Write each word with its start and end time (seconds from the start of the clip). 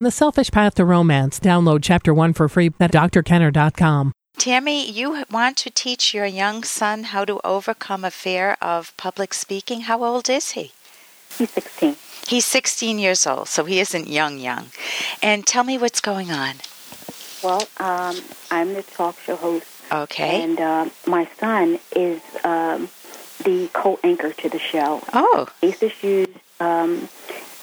The 0.00 0.12
Selfish 0.12 0.52
Path 0.52 0.76
to 0.76 0.84
Romance. 0.84 1.40
Download 1.40 1.80
Chapter 1.82 2.14
1 2.14 2.32
for 2.32 2.48
free 2.48 2.70
at 2.78 2.92
drkenner.com. 2.92 4.12
Tammy, 4.38 4.88
you 4.88 5.24
want 5.28 5.56
to 5.56 5.70
teach 5.70 6.14
your 6.14 6.24
young 6.24 6.62
son 6.62 7.02
how 7.02 7.24
to 7.24 7.40
overcome 7.44 8.04
a 8.04 8.10
fear 8.12 8.56
of 8.62 8.96
public 8.96 9.34
speaking. 9.34 9.80
How 9.82 10.04
old 10.04 10.30
is 10.30 10.52
he? 10.52 10.70
He's 11.36 11.50
16. 11.50 11.96
He's 12.28 12.44
16 12.44 13.00
years 13.00 13.26
old, 13.26 13.48
so 13.48 13.64
he 13.64 13.80
isn't 13.80 14.06
young, 14.06 14.38
young. 14.38 14.66
And 15.20 15.44
tell 15.44 15.64
me 15.64 15.76
what's 15.78 16.00
going 16.00 16.30
on. 16.30 16.54
Well, 17.42 17.62
um, 17.78 18.16
I'm 18.52 18.74
the 18.74 18.82
talk 18.84 19.18
show 19.18 19.34
host, 19.34 19.66
Okay. 19.90 20.44
and 20.44 20.60
uh, 20.60 20.88
my 21.08 21.28
son 21.40 21.80
is 21.96 22.20
um, 22.44 22.88
the 23.42 23.68
co-anchor 23.72 24.32
to 24.32 24.48
the 24.48 24.58
show. 24.60 25.02
oh, 25.12 25.48
He's 25.60 25.80
just 25.80 26.00
used 26.04 26.30
um, 26.60 27.08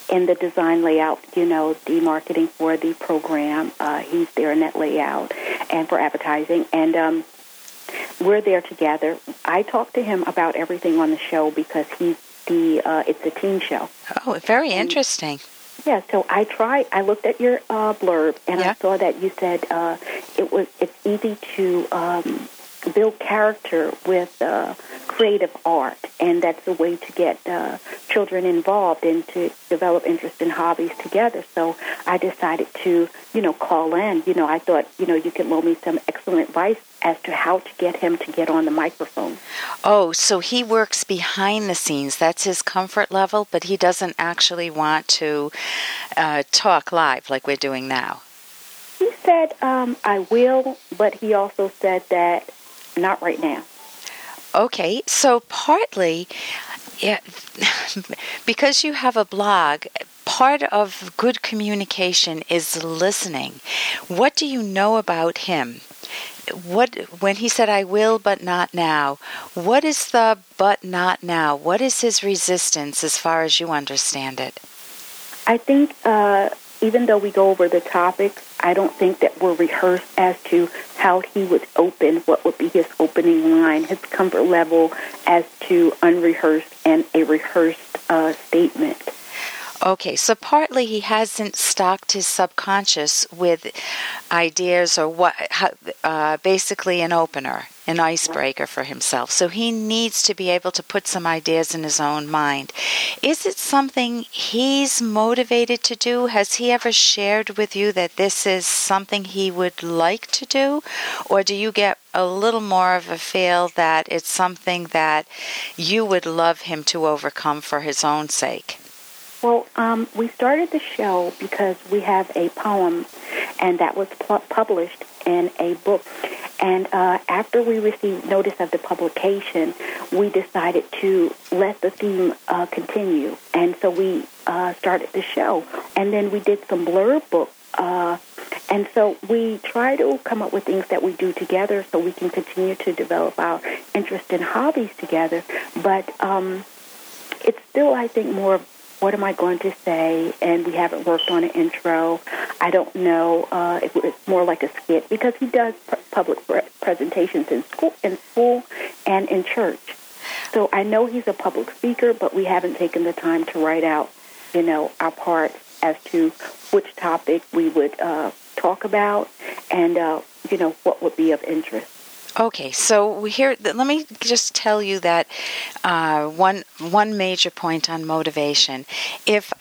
in 0.09 0.25
the 0.25 0.35
design 0.35 0.83
layout, 0.83 1.19
you 1.35 1.45
know, 1.45 1.73
the 1.85 1.99
marketing 1.99 2.47
for 2.47 2.77
the 2.77 2.93
program. 2.93 3.71
Uh, 3.80 3.99
he's 3.99 4.31
there 4.34 4.52
in 4.52 4.59
that 4.59 4.75
layout 4.75 5.31
and 5.71 5.88
for 5.89 5.99
advertising. 5.99 6.66
And 6.71 6.95
um, 6.95 7.23
we're 8.20 8.41
there 8.41 8.61
together. 8.61 9.17
I 9.44 9.63
talk 9.63 9.94
to 9.94 10.03
him 10.03 10.23
about 10.23 10.55
everything 10.55 10.99
on 10.99 11.11
the 11.11 11.17
show 11.17 11.52
because 11.52 11.88
he's 11.97 12.17
the, 12.45 12.81
uh, 12.85 13.03
it's 13.07 13.25
a 13.25 13.31
teen 13.31 13.59
show. 13.59 13.89
oh, 14.25 14.39
very 14.44 14.70
interesting. 14.71 15.39
Yeah, 15.85 16.02
so 16.09 16.25
I 16.30 16.45
tried. 16.45 16.85
I 16.91 17.02
looked 17.02 17.25
at 17.25 17.39
your 17.41 17.59
uh, 17.69 17.94
blurb, 17.94 18.38
and 18.47 18.59
Yeah. 18.59 18.72
I 18.72 18.73
saw 18.75 18.97
that 18.97 19.22
you 19.22 19.30
said 19.38 19.66
uh, 19.69 19.97
it 20.38 20.52
was. 20.52 20.67
It's 20.80 20.94
easy 21.05 21.38
to 21.58 21.85
um, 21.91 22.47
build 22.94 23.19
character 23.19 23.91
with 24.05 24.41
uh, 24.41 24.73
creative 25.15 25.55
art, 25.65 25.97
and 26.19 26.41
that's 26.41 26.67
a 26.67 26.73
way 26.73 26.97
to 26.97 27.11
get 27.13 27.39
uh, 27.47 27.77
children 28.09 28.45
involved 28.45 29.05
and 29.05 29.25
to 29.29 29.49
develop 29.69 30.05
interest 30.05 30.41
in 30.41 30.49
hobbies 30.49 30.91
together. 30.97 31.41
So 31.53 31.77
I 32.05 32.17
decided 32.17 32.67
to, 32.83 33.07
you 33.33 33.41
know, 33.41 33.53
call 33.53 33.95
in. 33.95 34.23
You 34.25 34.33
know, 34.33 34.45
I 34.45 34.59
thought, 34.59 34.85
you 34.99 35.05
know, 35.05 35.15
you 35.15 35.31
could 35.31 35.45
loan 35.45 35.66
me 35.66 35.75
some 35.75 35.99
excellent 36.09 36.49
advice 36.49 36.80
as 37.02 37.17
to 37.22 37.31
how 37.31 37.59
to 37.59 37.69
get 37.77 37.95
him 37.95 38.17
to 38.17 38.31
get 38.33 38.49
on 38.49 38.66
the 38.66 38.72
microphone. 38.72 39.38
Oh, 39.85 40.11
so 40.11 40.39
he 40.39 40.66
works 40.66 41.05
behind 41.05 41.69
the 41.69 41.75
scenes. 41.75 42.17
That's 42.17 42.44
his 42.44 42.61
comfort 42.61 43.09
level, 43.09 43.47
but 43.52 43.66
he 43.66 43.77
doesn't 43.77 44.16
actually 44.19 44.69
want 44.69 45.07
to 45.19 45.50
uh, 46.17 46.44
talk 46.52 46.91
live 46.91 47.29
like 47.29 47.47
we're 47.47 47.55
doing 47.55 47.88
now. 47.88 48.22
He 49.00 49.11
said, 49.23 49.53
um, 49.61 49.95
"I 50.03 50.19
will," 50.19 50.77
but 50.97 51.16
he 51.16 51.33
also 51.33 51.69
said 51.69 52.03
that 52.09 52.50
not 52.97 53.22
right 53.22 53.39
now. 53.39 53.63
Okay, 54.56 55.02
so 55.06 55.42
partly, 55.42 56.30
yeah, 57.00 57.20
because 58.45 58.86
you 58.86 58.94
have 58.94 59.17
a 59.17 59.25
blog, 59.25 59.86
part 60.23 60.64
of 60.64 61.12
good 61.17 61.42
communication 61.42 62.42
is 62.47 62.81
listening. 62.81 63.59
What 64.08 64.34
do 64.38 64.45
you 64.45 64.64
know 64.64 64.95
about 64.95 65.39
him? 65.39 65.81
What 66.64 66.95
when 67.22 67.38
he 67.38 67.50
said 67.50 67.67
I 67.67 67.84
will 67.84 68.17
but 68.17 68.42
not 68.44 68.73
now, 68.73 69.17
what 69.56 69.84
is 69.84 70.12
the 70.12 70.38
but 70.58 70.86
not 70.86 71.22
now? 71.22 71.53
What 71.56 71.81
is 71.81 72.00
his 72.00 72.23
resistance 72.23 73.03
as 73.03 73.17
far 73.17 73.44
as 73.44 73.59
you 73.59 73.72
understand 73.72 74.40
it? 74.40 74.62
I 75.47 75.58
think 75.58 75.95
uh, 76.06 76.50
even 76.81 77.06
though 77.06 77.18
we 77.18 77.31
go 77.31 77.50
over 77.50 77.68
the 77.68 77.81
topic, 77.81 78.34
I 78.59 78.73
don't 78.73 78.94
think 78.94 79.20
that 79.20 79.42
we're 79.42 79.54
rehearsed 79.54 80.06
as 80.18 80.42
to 80.44 80.70
how 80.98 81.22
he 81.22 81.44
would 81.45 81.66
open, 81.76 82.18
what 82.22 82.44
would 82.45 82.58
be 82.58 82.70
his 82.70 82.88
opening 83.00 83.62
line, 83.62 83.84
his 83.84 84.00
comfort 84.00 84.44
level 84.44 84.92
as 85.26 85.46
to 85.62 85.94
unrehearsed 86.02 86.73
and 86.86 87.06
a 87.14 87.23
rehearsed 87.23 87.98
uh, 88.09 88.34
statement. 88.34 89.02
Okay, 89.86 90.16
so 90.16 90.36
partly 90.36 90.86
he 90.86 91.02
hasn't 91.02 91.56
stocked 91.56 92.14
his 92.14 92.26
subconscious 92.26 93.28
with 93.31 93.68
ideas 94.31 94.98
or 94.98 95.08
what, 95.08 95.36
uh, 96.03 96.38
basically 96.38 97.02
an 97.02 97.14
opener, 97.14 97.68
an 97.88 98.00
icebreaker 98.00 98.67
for 98.67 98.83
himself. 98.83 99.31
So 99.31 99.47
he 99.47 99.72
needs 99.72 100.23
to 100.23 100.34
be 100.34 100.50
able 100.50 100.72
to 100.72 100.84
put 100.84 101.07
some 101.07 101.28
ideas 101.28 101.75
in 101.75 101.84
his 101.84 102.00
own 102.00 102.28
mind. 102.28 102.72
Is 103.22 103.46
it 103.46 103.57
something 103.57 104.25
he's 104.31 105.01
motivated 105.01 105.84
to 105.84 105.96
do? 105.96 106.28
Has 106.28 106.56
he 106.56 106.72
ever 106.72 106.91
shared 106.91 107.57
with 107.57 107.75
you 107.75 107.91
that 107.91 108.16
this 108.16 108.46
is 108.46 108.66
something 108.66 109.25
he 109.25 109.51
would 109.51 109.84
like 109.84 110.28
to 110.31 110.46
do? 110.46 110.81
Or 111.29 111.44
do 111.44 111.56
you 111.56 111.72
get 111.72 111.97
a 112.13 112.25
little 112.25 112.62
more 112.62 112.96
of 112.96 113.09
a 113.09 113.18
feel 113.18 113.69
that 113.75 114.07
it's 114.09 114.29
something 114.29 114.85
that 114.85 115.28
you 115.75 116.06
would 116.06 116.25
love 116.25 116.62
him 116.62 116.84
to 116.85 117.06
overcome 117.06 117.62
for 117.62 117.81
his 117.81 118.03
own 118.03 118.29
sake? 118.29 118.79
Well, 119.41 119.67
um, 119.75 120.07
we 120.16 120.29
started 120.29 120.72
the 120.72 120.79
show 120.79 121.31
because 121.40 121.75
we 121.91 122.00
have 122.00 122.31
a 122.35 122.50
poem, 122.50 123.06
and 123.59 123.78
that 123.78 123.96
was 123.96 124.07
pu- 124.07 124.40
published 124.50 125.03
in 125.25 125.52
a 125.59 125.75
book. 125.75 126.03
And 126.66 126.88
uh, 126.92 127.20
after 127.30 127.62
we 127.62 127.78
received 127.78 128.26
notice 128.26 128.59
of 128.59 128.72
the 128.72 128.80
publication, 128.80 129.76
we 130.12 130.30
decided 130.30 130.92
to 130.94 131.31
let 131.52 131.80
the 131.81 131.92
theme 131.92 132.34
uh, 132.48 132.66
continue. 132.66 133.38
And 133.53 133.76
so 133.76 133.92
we 133.92 134.26
uh, 134.48 134.74
started 134.74 135.09
the 135.14 135.22
show. 135.22 135.64
And 135.96 136.12
then 136.12 136.31
we 136.31 136.40
did 136.40 136.68
some 136.68 136.84
blurb 136.84 137.30
book. 137.30 137.52
Uh, 137.76 138.18
and 138.68 138.90
so 138.96 139.16
we 139.30 139.59
try 139.59 139.96
to 139.96 140.18
come 140.24 140.42
up 140.42 140.52
with 140.53 140.64
things 140.64 140.88
that 140.88 141.03
we 141.03 141.14
do 141.14 141.34
together 141.34 141.86
so 141.92 142.00
we 142.00 142.12
can 142.12 142.31
continue 142.31 142.74
to 142.74 142.94
develop 142.94 143.38
our 143.38 143.62
interest 143.94 144.34
in 144.34 144.42
hobbies 144.42 144.90
together. 144.97 145.44
But 145.84 146.20
um, 146.20 146.66
it's 147.44 147.62
still, 147.70 147.94
I 147.94 148.08
think, 148.08 148.34
more 148.34 148.59
what 149.00 149.13
am 149.13 149.23
I 149.23 149.33
going 149.33 149.59
to 149.59 149.73
say? 149.73 150.33
And 150.41 150.66
we 150.66 150.73
haven't 150.73 151.06
worked 151.06 151.29
on 151.29 151.44
an 151.44 151.51
intro. 151.51 152.22
I 152.61 152.72
don't 152.72 152.94
know 152.95 153.47
uh, 153.51 153.79
if 153.83 153.95
it's 153.95 154.28
more 154.28 154.44
like 154.44 154.63
a 154.63 154.69
skit 154.69 155.09
because 155.09 155.35
he 155.35 155.47
does 155.47 155.73
p- 155.89 155.97
public 156.11 156.45
pre- 156.47 156.61
presentations 156.81 157.50
in 157.50 157.63
school, 157.63 157.94
in 158.03 158.17
school, 158.17 158.63
and 159.05 159.28
in 159.29 159.44
church. 159.44 159.95
So 160.53 160.69
I 160.72 160.84
know 160.84 161.05
he's 161.05 161.28
a 161.28 161.34
public 161.34 161.72
speaker, 161.72 162.13
but 162.13 162.34
we 162.34 162.45
haven't 162.45 162.75
taken 162.78 163.03
the 163.03 163.13
time 163.13 163.45
to 163.45 163.63
write 163.63 163.84
out, 163.84 164.09
you 164.53 164.61
know, 164.61 164.91
our 165.00 165.11
parts 165.11 165.57
as 165.84 166.01
to 166.05 166.29
which 166.72 166.95
topic 166.95 167.44
we 167.53 167.69
would 167.69 168.00
uh, 168.00 168.31
talk 168.55 168.84
about, 168.84 169.29
and 169.69 169.97
uh, 169.97 170.22
you 170.50 170.57
know 170.57 170.72
what 170.84 171.01
would 171.03 171.16
be 171.16 171.31
of 171.31 171.44
interest. 171.44 171.94
Okay, 172.38 172.72
so 172.72 173.23
here. 173.23 173.56
Let 173.62 173.88
me 173.88 174.06
just 174.19 174.53
tell 174.53 174.84
you 174.84 175.00
that 175.00 175.25
uh, 175.85 176.28
one 176.28 176.66
one 176.79 177.16
major 177.16 177.50
point 177.50 177.90
on 177.90 178.03
motivation. 178.06 178.85
If 179.25 179.53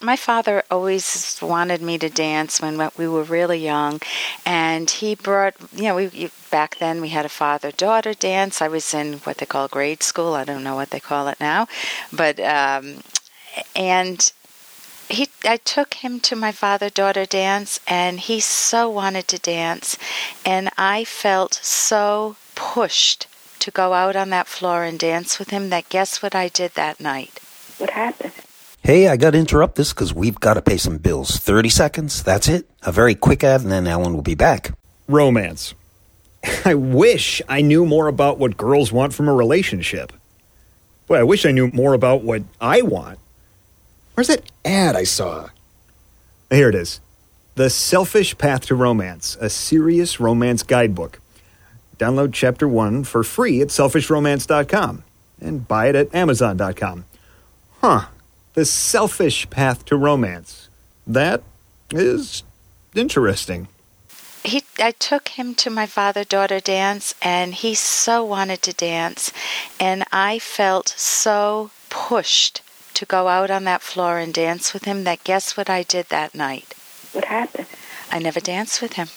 my 0.00 0.14
father 0.14 0.62
always 0.70 1.36
wanted 1.42 1.82
me 1.82 1.98
to 1.98 2.08
dance 2.08 2.60
when 2.60 2.78
we 2.96 3.08
were 3.08 3.24
really 3.24 3.58
young, 3.58 4.00
and 4.46 4.88
he 4.88 5.16
brought 5.16 5.54
you 5.74 5.84
know 5.84 5.96
we 5.96 6.30
back 6.48 6.78
then 6.78 7.00
we 7.00 7.08
had 7.08 7.26
a 7.26 7.28
father 7.28 7.72
daughter 7.72 8.14
dance. 8.14 8.62
I 8.62 8.68
was 8.68 8.94
in 8.94 9.14
what 9.24 9.38
they 9.38 9.46
call 9.46 9.66
grade 9.66 10.04
school. 10.04 10.34
I 10.34 10.44
don't 10.44 10.62
know 10.62 10.76
what 10.76 10.90
they 10.90 11.00
call 11.00 11.26
it 11.26 11.40
now, 11.40 11.66
but 12.12 12.38
um, 12.38 13.02
and 13.74 14.32
he 15.08 15.28
I 15.44 15.56
took 15.58 15.94
him 15.94 16.20
to 16.20 16.36
my 16.36 16.52
father 16.52 16.90
daughter 16.90 17.26
dance 17.26 17.80
and 17.86 18.20
he 18.20 18.40
so 18.40 18.88
wanted 18.88 19.28
to 19.28 19.38
dance 19.38 19.96
and 20.44 20.70
I 20.78 21.04
felt 21.04 21.54
so 21.54 22.36
pushed 22.54 23.26
to 23.60 23.70
go 23.70 23.92
out 23.92 24.16
on 24.16 24.30
that 24.30 24.48
floor 24.48 24.84
and 24.84 24.98
dance 24.98 25.38
with 25.38 25.50
him 25.50 25.70
that 25.70 25.88
guess 25.88 26.22
what 26.22 26.34
I 26.34 26.48
did 26.48 26.74
that 26.74 27.00
night 27.00 27.40
What 27.78 27.90
happened? 27.90 28.32
Hey, 28.84 29.06
I 29.06 29.16
got 29.16 29.30
to 29.30 29.38
interrupt 29.38 29.76
this 29.76 29.92
because 29.92 30.12
we've 30.12 30.40
got 30.40 30.54
to 30.54 30.62
pay 30.62 30.76
some 30.76 30.98
bills. 30.98 31.36
30 31.36 31.68
seconds, 31.68 32.20
that's 32.24 32.48
it. 32.48 32.68
A 32.82 32.90
very 32.90 33.14
quick 33.14 33.44
ad, 33.44 33.60
and 33.60 33.70
then 33.70 33.86
Ellen 33.86 34.12
will 34.12 34.22
be 34.22 34.34
back. 34.34 34.76
Romance. 35.06 35.74
I 36.64 36.74
wish 36.74 37.40
I 37.48 37.60
knew 37.60 37.86
more 37.86 38.08
about 38.08 38.38
what 38.38 38.56
girls 38.56 38.90
want 38.90 39.14
from 39.14 39.28
a 39.28 39.34
relationship. 39.34 40.12
Boy, 41.06 41.18
I 41.18 41.22
wish 41.22 41.46
I 41.46 41.52
knew 41.52 41.68
more 41.68 41.94
about 41.94 42.22
what 42.22 42.42
I 42.60 42.82
want. 42.82 43.20
Where's 44.14 44.28
that 44.28 44.50
ad 44.64 44.94
I 44.94 45.04
saw? 45.04 45.48
Here 46.50 46.68
it 46.68 46.74
is 46.74 47.00
The 47.54 47.70
Selfish 47.70 48.36
Path 48.36 48.66
to 48.66 48.74
Romance, 48.74 49.36
a 49.40 49.48
serious 49.48 50.20
romance 50.20 50.62
guidebook. 50.62 51.20
Download 51.98 52.30
chapter 52.32 52.68
one 52.68 53.04
for 53.04 53.22
free 53.24 53.62
at 53.62 53.68
selfishromance.com 53.68 55.04
and 55.40 55.66
buy 55.68 55.88
it 55.88 55.94
at 55.94 56.14
amazon.com. 56.14 57.04
Huh. 57.80 58.06
The 58.54 58.64
Selfish 58.66 59.48
Path 59.48 59.84
to 59.86 59.96
Romance. 59.96 60.68
That 61.06 61.42
is 61.90 62.42
interesting. 62.94 63.68
he 64.44 64.62
I 64.78 64.90
took 64.90 65.28
him 65.28 65.54
to 65.56 65.70
my 65.70 65.86
father 65.86 66.24
daughter 66.24 66.60
dance 66.60 67.14
and 67.22 67.54
he 67.54 67.74
so 67.74 68.22
wanted 68.24 68.60
to 68.62 68.74
dance 68.74 69.32
and 69.80 70.04
I 70.12 70.38
felt 70.38 70.88
so 70.88 71.70
pushed 71.88 72.60
to 72.94 73.06
go 73.06 73.28
out 73.28 73.50
on 73.50 73.64
that 73.64 73.82
floor 73.82 74.18
and 74.18 74.32
dance 74.32 74.72
with 74.72 74.84
him 74.84 75.04
that 75.04 75.24
guess 75.24 75.56
what 75.56 75.70
I 75.70 75.82
did 75.82 76.08
that 76.08 76.34
night? 76.34 76.74
What 77.12 77.26
happened? 77.26 77.66
I 78.10 78.18
never 78.18 78.40
danced 78.40 78.82
with 78.82 78.94
him. 78.94 79.08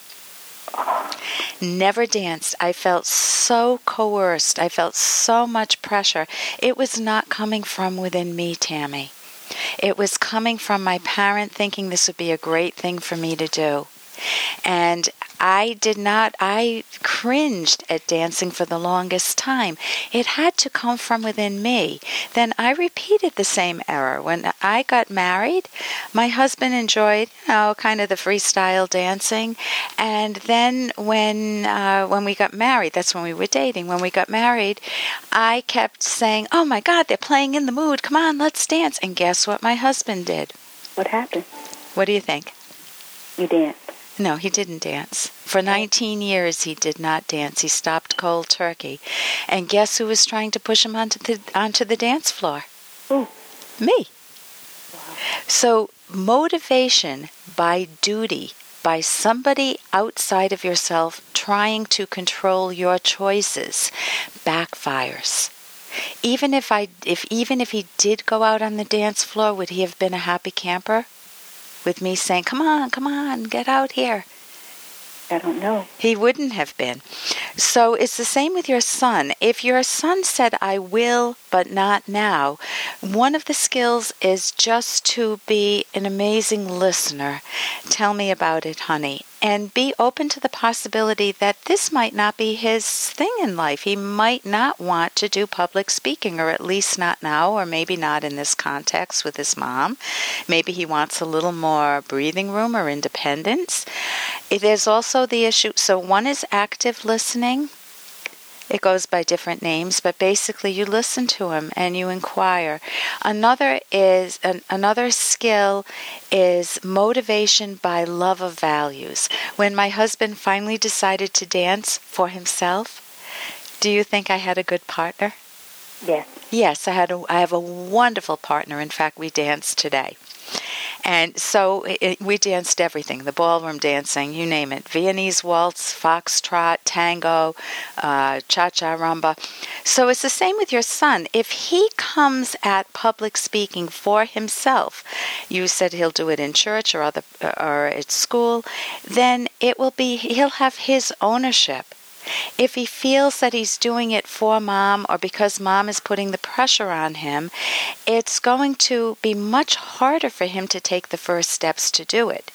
Never 1.62 2.06
danced. 2.06 2.56
I 2.60 2.74
felt 2.74 3.06
so 3.06 3.80
coerced. 3.86 4.60
I 4.60 4.70
felt 4.70 4.96
so 4.96 5.48
much 5.48 5.82
pressure. 5.82 6.28
It 6.60 6.78
was 6.78 7.00
not 7.00 7.30
coming 7.30 7.64
from 7.64 7.98
within 7.98 8.36
me 8.36 8.56
Tammy. 8.56 9.12
It 9.80 9.98
was 9.98 10.18
coming 10.18 10.58
from 10.58 10.84
my 10.84 11.00
parent 11.00 11.52
thinking 11.52 11.90
this 11.90 12.08
would 12.08 12.18
be 12.18 12.32
a 12.32 12.38
great 12.38 12.74
thing 12.74 13.00
for 13.00 13.16
me 13.16 13.36
to 13.36 13.48
do. 13.48 13.88
And 14.64 15.10
I 15.40 15.74
did 15.80 15.98
not, 15.98 16.36
I 16.40 16.84
cringed 17.04 17.84
at 17.90 18.08
dancing 18.08 18.52
for 18.52 18.66
the 18.66 18.80
longest 18.80 19.38
time. 19.38 19.78
It 20.12 20.26
had 20.26 20.58
to 20.58 20.70
come 20.70 20.98
from 20.98 21.24
within 21.24 21.62
me. 21.62 22.00
Then 22.34 22.54
I 22.58 22.74
repeated 22.74 23.34
the 23.36 23.44
same 23.44 23.82
error. 23.88 24.22
When 24.22 24.52
I 24.62 24.84
got 24.84 25.10
married, 25.10 25.70
my 26.14 26.28
husband 26.28 26.74
enjoyed, 26.74 27.30
you 27.48 27.54
know, 27.54 27.76
kind 27.78 28.02
of 28.02 28.10
the 28.10 28.16
freestyle 28.16 28.90
dancing. 28.90 29.56
And 29.98 30.38
then 30.38 30.92
when, 30.98 31.66
uh, 31.66 32.08
when 32.08 32.26
we 32.26 32.36
got 32.36 32.54
married, 32.54 32.94
that's 32.94 33.14
when 33.14 33.24
we 33.24 33.34
were 33.34 33.48
dating, 33.48 33.88
when 33.88 34.02
we 34.02 34.10
got 34.10 34.30
married, 34.30 34.82
I 35.32 35.64
kept 35.68 36.04
saying, 36.04 36.48
Oh 36.52 36.66
my 36.66 36.82
God, 36.82 37.08
they're 37.08 37.18
playing 37.18 37.56
in 37.56 37.66
the 37.66 37.72
mood. 37.72 38.04
Come 38.04 38.18
on, 38.18 38.38
let's 38.38 38.66
dance. 38.68 39.00
And 39.02 39.16
guess 39.16 39.48
what 39.48 39.64
my 39.64 39.76
husband 39.76 40.26
did? 40.26 40.54
What 40.96 41.08
happened? 41.08 41.44
What 41.94 42.06
do 42.06 42.14
you 42.14 42.22
think? 42.22 42.54
You 43.38 43.48
danced. 43.48 43.85
No, 44.18 44.38
he 44.38 44.50
didn't 44.50 44.84
dance. 44.84 45.28
For 45.28 45.62
19 45.62 46.22
years, 46.22 46.64
he 46.64 46.74
did 46.74 47.00
not 47.00 47.28
dance. 47.28 47.62
He 47.62 47.68
stopped 47.68 48.16
cold 48.16 48.48
turkey. 48.48 49.02
And 49.48 49.68
guess 49.68 49.98
who 49.98 50.06
was 50.06 50.26
trying 50.26 50.52
to 50.52 50.60
push 50.60 50.86
him 50.86 50.96
onto 50.96 51.20
the, 51.20 51.40
onto 51.54 51.84
the 51.84 51.98
dance 51.98 52.32
floor? 52.32 52.64
Who? 53.10 53.28
Me. 53.80 54.08
So, 55.48 55.90
motivation 56.10 57.30
by 57.56 57.88
duty, 58.02 58.52
by 58.84 59.02
somebody 59.02 59.80
outside 59.92 60.54
of 60.54 60.64
yourself 60.64 61.22
trying 61.34 61.86
to 61.88 62.08
control 62.08 62.72
your 62.72 62.98
choices, 62.98 63.92
backfires. 64.46 65.52
Even 66.24 66.54
if 66.54 66.72
I 66.72 66.90
if 67.06 67.26
even 67.30 67.62
if 67.62 67.72
he 67.72 67.86
did 67.98 68.26
go 68.26 68.44
out 68.44 68.62
on 68.62 68.76
the 68.76 68.84
dance 68.84 69.24
floor, 69.24 69.54
would 69.54 69.70
he 69.70 69.82
have 69.82 69.98
been 69.98 70.14
a 70.14 70.28
happy 70.32 70.52
camper? 70.52 71.06
With 71.86 72.02
me 72.02 72.16
saying, 72.16 72.44
Come 72.44 72.62
on, 72.62 72.90
come 72.90 73.08
on, 73.08 73.44
get 73.44 73.68
out 73.68 73.94
here. 73.94 74.26
I 75.32 75.40
don't 75.40 75.60
know. 75.60 75.88
He 75.98 76.16
wouldn't 76.16 76.54
have 76.54 76.78
been. 76.78 77.02
So 77.58 77.96
it's 77.96 78.18
the 78.18 78.26
same 78.26 78.54
with 78.54 78.70
your 78.70 78.82
son. 78.82 79.34
If 79.42 79.64
your 79.64 79.82
son 79.82 80.24
said, 80.24 80.54
I 80.62 80.78
will, 80.78 81.36
but 81.50 81.72
not 81.72 82.08
now, 82.08 82.60
one 83.02 83.34
of 83.34 83.46
the 83.46 83.56
skills 83.56 84.14
is 84.22 84.52
just 84.52 85.04
to 85.14 85.40
be 85.48 85.86
an 85.96 86.06
amazing 86.06 86.68
listener. 86.68 87.42
Tell 87.90 88.14
me 88.14 88.30
about 88.30 88.68
it, 88.68 88.82
honey 88.82 89.22
and 89.42 89.74
be 89.74 89.94
open 90.00 90.30
to 90.30 90.40
the 90.40 90.50
possibility 90.50 91.32
that 91.32 91.66
this 91.66 91.92
might 91.92 92.14
not 92.14 92.38
be 92.38 92.56
his 92.56 92.86
thing 93.10 93.34
in 93.42 93.56
life. 93.56 93.84
He 93.84 93.96
might 93.96 94.46
not 94.46 94.80
want 94.80 95.16
to 95.18 95.30
do 95.30 95.46
public 95.46 95.90
speaking, 95.90 96.40
or 96.40 96.50
at 96.50 96.62
least 96.64 96.98
not 96.98 97.22
now, 97.22 97.52
or 97.52 97.66
maybe 97.66 97.96
not 97.96 98.24
in 98.24 98.36
this 98.36 98.56
context 98.56 99.24
with 99.24 99.38
his 99.38 99.56
mom. 99.56 99.98
Maybe 100.48 100.72
he 100.72 100.86
wants 100.86 101.22
a 101.22 101.26
little 101.26 101.52
more 101.52 102.02
breathing 102.02 102.52
room 102.52 102.76
or 102.76 102.90
independence. 102.90 103.86
There's 104.50 104.88
also 104.88 105.26
the 105.26 105.46
issue 105.46 105.74
so, 105.76 106.00
one 106.00 106.28
is 106.28 106.46
active 106.52 107.06
listening 107.06 107.70
it 108.70 108.82
goes 108.82 109.06
by 109.06 109.24
different 109.24 109.62
names, 109.62 110.00
but 110.00 110.18
basically 110.18 110.72
you 110.72 110.86
listen 110.86 111.28
to 111.28 111.52
him 111.52 111.72
and 111.76 111.96
you 111.96 112.10
inquire. 112.10 112.82
Another 113.24 113.80
is 113.92 114.40
an, 114.44 114.62
another 114.70 115.12
skill 115.12 115.86
is 116.32 116.84
motivation 116.84 117.76
by 117.76 118.04
love 118.04 118.42
of 118.42 118.60
values. 118.60 119.30
When 119.56 119.76
my 119.76 119.90
husband 119.90 120.38
finally 120.38 120.78
decided 120.78 121.34
to 121.36 121.46
dance 121.46 121.98
for 122.00 122.30
himself, 122.30 123.02
do 123.80 123.90
you 123.90 124.04
think 124.04 124.30
I 124.30 124.38
had 124.38 124.58
a 124.58 124.64
good 124.64 124.88
partner? 124.88 125.34
Yes. 126.06 126.28
Yes, 126.52 126.88
I 126.88 126.92
had 126.92 127.12
a, 127.12 127.24
I 127.30 127.40
have 127.40 127.54
a 127.54 127.60
wonderful 127.60 128.38
partner. 128.38 128.80
In 128.80 128.90
fact, 128.90 129.18
we 129.18 129.30
danced 129.30 129.78
today. 129.78 130.18
And 131.06 131.38
so 131.38 131.84
it, 131.84 132.20
we 132.20 132.40
danced 132.40 132.82
everything 132.82 133.20
the 133.20 133.32
ballroom 133.32 133.78
dancing, 133.78 134.34
you 134.34 134.48
name 134.48 134.72
it 134.72 134.90
Viennese 134.90 135.44
waltz, 135.44 135.94
foxtrot, 135.94 136.80
tango, 136.84 137.56
uh, 138.00 138.42
cha 138.48 138.72
cha 138.72 138.98
rumba. 138.98 139.38
So 139.84 140.10
it's 140.10 140.24
the 140.24 140.30
same 140.32 140.58
with 140.58 140.74
your 140.74 140.82
son. 140.82 141.28
If 141.32 141.52
he 141.52 141.92
comes 141.96 142.56
at 142.64 142.92
public 142.94 143.38
speaking 143.38 143.88
for 143.88 144.26
himself, 144.26 145.04
you 145.48 145.68
said 145.68 145.94
he'll 145.94 146.10
do 146.10 146.30
it 146.30 146.40
in 146.40 146.54
church 146.54 146.96
or, 146.96 147.04
other, 147.04 147.22
or 147.42 147.86
at 147.86 148.10
school, 148.10 148.66
then 149.08 149.48
it 149.60 149.78
will 149.78 149.92
be, 149.92 150.16
he'll 150.16 150.50
have 150.50 150.78
his 150.78 151.14
ownership 151.22 151.94
if 152.58 152.76
he 152.76 152.86
feels 152.86 153.40
that 153.40 153.54
he's 153.54 153.78
doing 153.78 154.12
it 154.12 154.28
for 154.28 154.60
mom 154.60 155.06
or 155.10 155.18
because 155.18 155.60
mom 155.60 155.90
is 155.90 156.00
putting 156.00 156.32
the 156.32 156.38
pressure 156.38 156.92
on 156.92 157.16
him, 157.16 157.52
it's 158.06 158.40
going 158.40 158.76
to 158.76 159.18
be 159.22 159.34
much 159.34 159.76
harder 159.76 160.30
for 160.30 160.46
him 160.46 160.68
to 160.68 160.80
take 160.80 161.10
the 161.10 161.18
first 161.18 161.50
steps 161.50 161.92
to 161.92 162.06
do 162.06 162.30
it. 162.30 162.52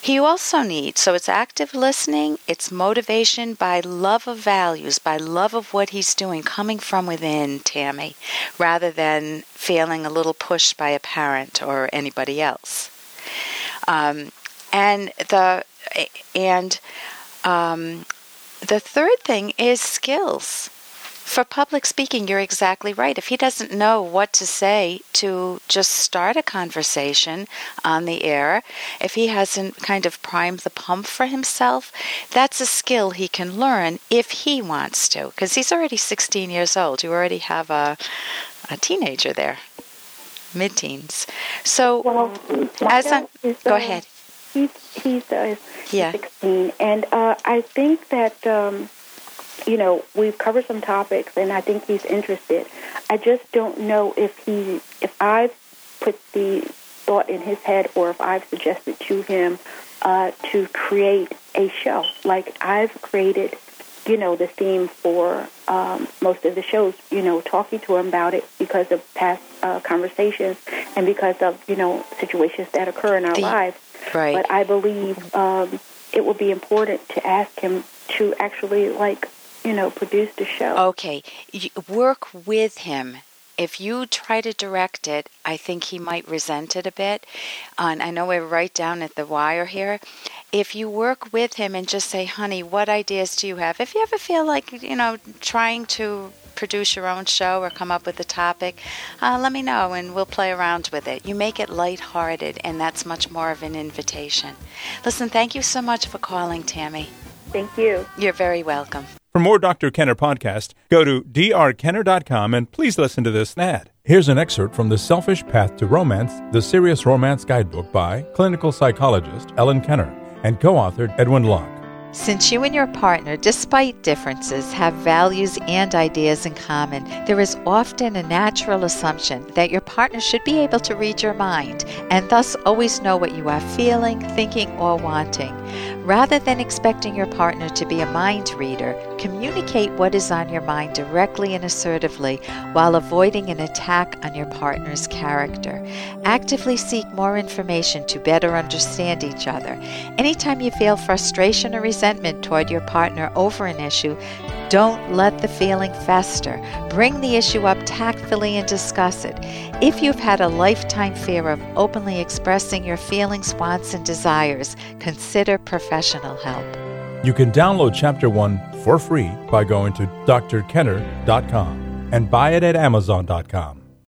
He 0.00 0.18
also 0.18 0.62
needs, 0.62 1.00
so 1.00 1.12
it's 1.12 1.28
active 1.28 1.74
listening, 1.74 2.38
it's 2.46 2.70
motivation 2.70 3.52
by 3.52 3.80
love 3.80 4.26
of 4.26 4.38
values, 4.38 4.98
by 4.98 5.18
love 5.18 5.52
of 5.52 5.74
what 5.74 5.90
he's 5.90 6.14
doing, 6.14 6.42
coming 6.42 6.78
from 6.78 7.06
within, 7.06 7.60
Tammy, 7.60 8.16
rather 8.58 8.90
than 8.90 9.42
feeling 9.48 10.06
a 10.06 10.10
little 10.10 10.32
pushed 10.32 10.78
by 10.78 10.88
a 10.88 10.98
parent 10.98 11.62
or 11.62 11.90
anybody 11.92 12.40
else. 12.40 12.90
Um, 13.86 14.32
and 14.72 15.12
the 15.28 15.64
and 16.34 16.80
um, 17.44 18.06
the 18.60 18.80
third 18.80 19.18
thing 19.20 19.52
is 19.58 19.80
skills. 19.80 20.70
For 21.28 21.44
public 21.44 21.84
speaking, 21.84 22.26
you're 22.26 22.40
exactly 22.40 22.94
right. 22.94 23.18
If 23.18 23.28
he 23.28 23.36
doesn't 23.36 23.70
know 23.70 24.00
what 24.00 24.32
to 24.32 24.46
say 24.46 25.00
to 25.12 25.60
just 25.68 25.90
start 25.92 26.38
a 26.38 26.42
conversation 26.42 27.46
on 27.84 28.06
the 28.06 28.24
air, 28.24 28.62
if 28.98 29.12
he 29.12 29.26
hasn't 29.26 29.76
kind 29.76 30.06
of 30.06 30.22
primed 30.22 30.60
the 30.60 30.70
pump 30.70 31.06
for 31.06 31.26
himself, 31.26 31.92
that's 32.30 32.62
a 32.62 32.66
skill 32.66 33.10
he 33.10 33.28
can 33.28 33.58
learn 33.60 33.98
if 34.08 34.30
he 34.30 34.62
wants 34.62 35.06
to. 35.10 35.26
Because 35.26 35.52
he's 35.54 35.70
already 35.70 35.98
16 35.98 36.48
years 36.48 36.78
old. 36.78 37.02
You 37.02 37.12
already 37.12 37.38
have 37.38 37.68
a, 37.68 37.98
a 38.70 38.78
teenager 38.78 39.34
there, 39.34 39.58
mid 40.54 40.76
teens. 40.76 41.26
So, 41.62 42.00
well, 42.00 42.32
as 42.88 43.06
I'm, 43.12 43.26
go 43.64 43.76
ahead. 43.76 44.06
He's, 44.52 44.70
he's 44.94 45.30
uh, 45.30 45.56
yeah. 45.90 46.12
16. 46.12 46.72
And 46.80 47.04
uh, 47.12 47.34
I 47.44 47.60
think 47.60 48.08
that, 48.08 48.46
um, 48.46 48.88
you 49.66 49.76
know, 49.76 50.04
we've 50.14 50.38
covered 50.38 50.66
some 50.66 50.80
topics, 50.80 51.36
and 51.36 51.52
I 51.52 51.60
think 51.60 51.84
he's 51.84 52.04
interested. 52.04 52.66
I 53.10 53.16
just 53.16 53.50
don't 53.52 53.80
know 53.80 54.14
if 54.16 54.38
he, 54.44 54.76
if 55.00 55.14
I've 55.20 55.54
put 56.00 56.20
the 56.32 56.60
thought 57.08 57.28
in 57.30 57.40
his 57.40 57.58
head 57.60 57.90
or 57.94 58.10
if 58.10 58.20
I've 58.20 58.44
suggested 58.44 59.00
to 59.00 59.22
him 59.22 59.58
uh, 60.02 60.32
to 60.50 60.68
create 60.68 61.32
a 61.54 61.68
show. 61.70 62.04
Like 62.24 62.56
I've 62.60 63.00
created, 63.00 63.56
you 64.06 64.16
know, 64.16 64.36
the 64.36 64.46
theme 64.46 64.88
for 64.88 65.48
um, 65.66 66.08
most 66.20 66.44
of 66.44 66.54
the 66.54 66.62
shows, 66.62 66.94
you 67.10 67.22
know, 67.22 67.40
talking 67.40 67.80
to 67.80 67.96
him 67.96 68.08
about 68.08 68.34
it 68.34 68.44
because 68.58 68.92
of 68.92 69.02
past 69.14 69.42
uh, 69.62 69.80
conversations 69.80 70.58
and 70.96 71.06
because 71.06 71.40
of, 71.40 71.62
you 71.68 71.76
know, 71.76 72.04
situations 72.20 72.68
that 72.72 72.88
occur 72.88 73.16
in 73.16 73.24
our 73.24 73.34
the, 73.34 73.40
lives. 73.40 73.76
Right. 74.14 74.34
But 74.34 74.50
I 74.50 74.64
believe 74.64 75.34
um, 75.34 75.80
it 76.12 76.24
would 76.24 76.38
be 76.38 76.50
important 76.50 77.08
to 77.10 77.26
ask 77.26 77.58
him 77.60 77.84
to 78.16 78.34
actually, 78.38 78.90
like, 78.90 79.28
you 79.64 79.72
know, 79.72 79.90
produce 79.90 80.34
the 80.36 80.44
show. 80.44 80.76
Okay. 80.88 81.22
You 81.52 81.70
work 81.88 82.28
with 82.46 82.78
him. 82.78 83.18
If 83.58 83.80
you 83.80 84.06
try 84.06 84.40
to 84.40 84.52
direct 84.52 85.08
it, 85.08 85.28
I 85.44 85.56
think 85.56 85.84
he 85.84 85.98
might 85.98 86.28
resent 86.28 86.76
it 86.76 86.86
a 86.86 86.92
bit. 86.92 87.26
and 87.76 88.00
I 88.00 88.12
know 88.12 88.26
we're 88.26 88.46
right 88.46 88.72
down 88.72 89.02
at 89.02 89.16
the 89.16 89.26
wire 89.26 89.64
here. 89.64 89.98
If 90.52 90.76
you 90.76 90.88
work 90.88 91.32
with 91.32 91.54
him 91.54 91.74
and 91.74 91.88
just 91.88 92.08
say, 92.08 92.24
honey, 92.24 92.62
what 92.62 92.88
ideas 92.88 93.34
do 93.34 93.48
you 93.48 93.56
have? 93.56 93.80
If 93.80 93.96
you 93.96 94.02
ever 94.02 94.16
feel 94.16 94.46
like, 94.46 94.80
you 94.80 94.94
know, 94.94 95.18
trying 95.40 95.86
to 95.86 96.32
produce 96.58 96.96
your 96.96 97.06
own 97.06 97.24
show 97.24 97.62
or 97.62 97.70
come 97.70 97.92
up 97.92 98.04
with 98.04 98.18
a 98.18 98.24
topic, 98.24 98.80
uh, 99.22 99.38
let 99.40 99.52
me 99.52 99.62
know 99.62 99.92
and 99.92 100.14
we'll 100.14 100.26
play 100.26 100.50
around 100.50 100.90
with 100.92 101.06
it. 101.06 101.24
You 101.24 101.36
make 101.36 101.60
it 101.60 101.70
lighthearted, 101.70 102.58
and 102.64 102.80
that's 102.80 103.06
much 103.06 103.30
more 103.30 103.52
of 103.52 103.62
an 103.62 103.76
invitation. 103.76 104.56
Listen, 105.04 105.28
thank 105.28 105.54
you 105.54 105.62
so 105.62 105.80
much 105.80 106.06
for 106.06 106.18
calling, 106.18 106.64
Tammy. 106.64 107.08
Thank 107.52 107.78
you. 107.78 108.04
You're 108.18 108.32
very 108.32 108.62
welcome. 108.62 109.06
For 109.32 109.38
more 109.38 109.60
Dr. 109.60 109.92
Kenner 109.92 110.16
podcast, 110.16 110.74
go 110.90 111.04
to 111.04 111.22
drkenner.com 111.22 112.54
and 112.54 112.70
please 112.72 112.98
listen 112.98 113.22
to 113.22 113.30
this 113.30 113.56
ad. 113.56 113.90
Here's 114.02 114.28
an 114.28 114.36
excerpt 114.36 114.74
from 114.74 114.88
The 114.88 114.98
Selfish 114.98 115.46
Path 115.46 115.76
to 115.76 115.86
Romance, 115.86 116.32
the 116.52 116.62
Serious 116.62 117.06
Romance 117.06 117.44
Guidebook 117.44 117.92
by 117.92 118.22
clinical 118.34 118.72
psychologist 118.72 119.52
Ellen 119.56 119.80
Kenner 119.80 120.12
and 120.42 120.58
co 120.58 120.74
authored 120.74 121.14
Edwin 121.18 121.44
Locke. 121.44 121.77
Since 122.12 122.50
you 122.50 122.64
and 122.64 122.74
your 122.74 122.86
partner, 122.86 123.36
despite 123.36 124.02
differences, 124.02 124.72
have 124.72 124.94
values 124.94 125.58
and 125.68 125.94
ideas 125.94 126.46
in 126.46 126.54
common, 126.54 127.04
there 127.26 127.38
is 127.38 127.58
often 127.66 128.16
a 128.16 128.22
natural 128.22 128.84
assumption 128.84 129.46
that 129.48 129.70
your 129.70 129.82
partner 129.82 130.18
should 130.18 130.42
be 130.44 130.58
able 130.58 130.80
to 130.80 130.96
read 130.96 131.22
your 131.22 131.34
mind 131.34 131.84
and 132.10 132.26
thus 132.30 132.56
always 132.64 133.02
know 133.02 133.18
what 133.18 133.34
you 133.34 133.50
are 133.50 133.60
feeling, 133.60 134.20
thinking, 134.30 134.70
or 134.78 134.96
wanting. 134.96 135.54
Rather 136.02 136.38
than 136.38 136.60
expecting 136.60 137.14
your 137.14 137.26
partner 137.26 137.68
to 137.68 137.84
be 137.84 138.00
a 138.00 138.10
mind 138.10 138.54
reader, 138.54 138.94
communicate 139.18 139.90
what 139.92 140.14
is 140.14 140.30
on 140.30 140.48
your 140.48 140.62
mind 140.62 140.94
directly 140.94 141.54
and 141.54 141.64
assertively 141.64 142.36
while 142.72 142.94
avoiding 142.94 143.50
an 143.50 143.60
attack 143.60 144.16
on 144.24 144.34
your 144.34 144.46
partner's 144.46 145.06
character. 145.08 145.84
Actively 146.24 146.76
seek 146.76 147.06
more 147.12 147.36
information 147.36 148.06
to 148.06 148.18
better 148.20 148.56
understand 148.56 149.24
each 149.24 149.46
other. 149.46 149.78
Anytime 150.18 150.60
you 150.60 150.70
feel 150.72 150.96
frustration 150.96 151.74
or 151.74 151.80
resentment 151.80 152.42
toward 152.42 152.70
your 152.70 152.80
partner 152.82 153.32
over 153.34 153.66
an 153.66 153.80
issue, 153.80 154.16
don't 154.70 155.14
let 155.14 155.38
the 155.38 155.48
feeling 155.48 155.92
fester. 156.04 156.60
Bring 156.90 157.20
the 157.20 157.36
issue 157.36 157.66
up 157.66 157.78
tactfully 157.86 158.56
and 158.56 158.68
discuss 158.68 159.24
it. 159.24 159.36
If 159.82 160.02
you've 160.02 160.18
had 160.18 160.40
a 160.40 160.48
lifetime 160.48 161.14
fear 161.14 161.48
of 161.48 161.60
openly 161.76 162.20
expressing 162.20 162.84
your 162.84 162.98
feelings, 162.98 163.54
wants, 163.54 163.94
and 163.94 164.04
desires, 164.04 164.76
consider 165.00 165.58
professional 165.58 166.36
help. 166.36 166.87
You 167.24 167.32
can 167.32 167.50
download 167.50 167.94
Chapter 167.94 168.30
1 168.30 168.82
for 168.84 168.98
free 168.98 169.30
by 169.50 169.64
going 169.64 169.92
to 169.94 170.06
drkenner.com 170.26 172.10
and 172.12 172.30
buy 172.30 172.52
it 172.52 172.62
at 172.62 172.76
amazon.com. 172.76 173.77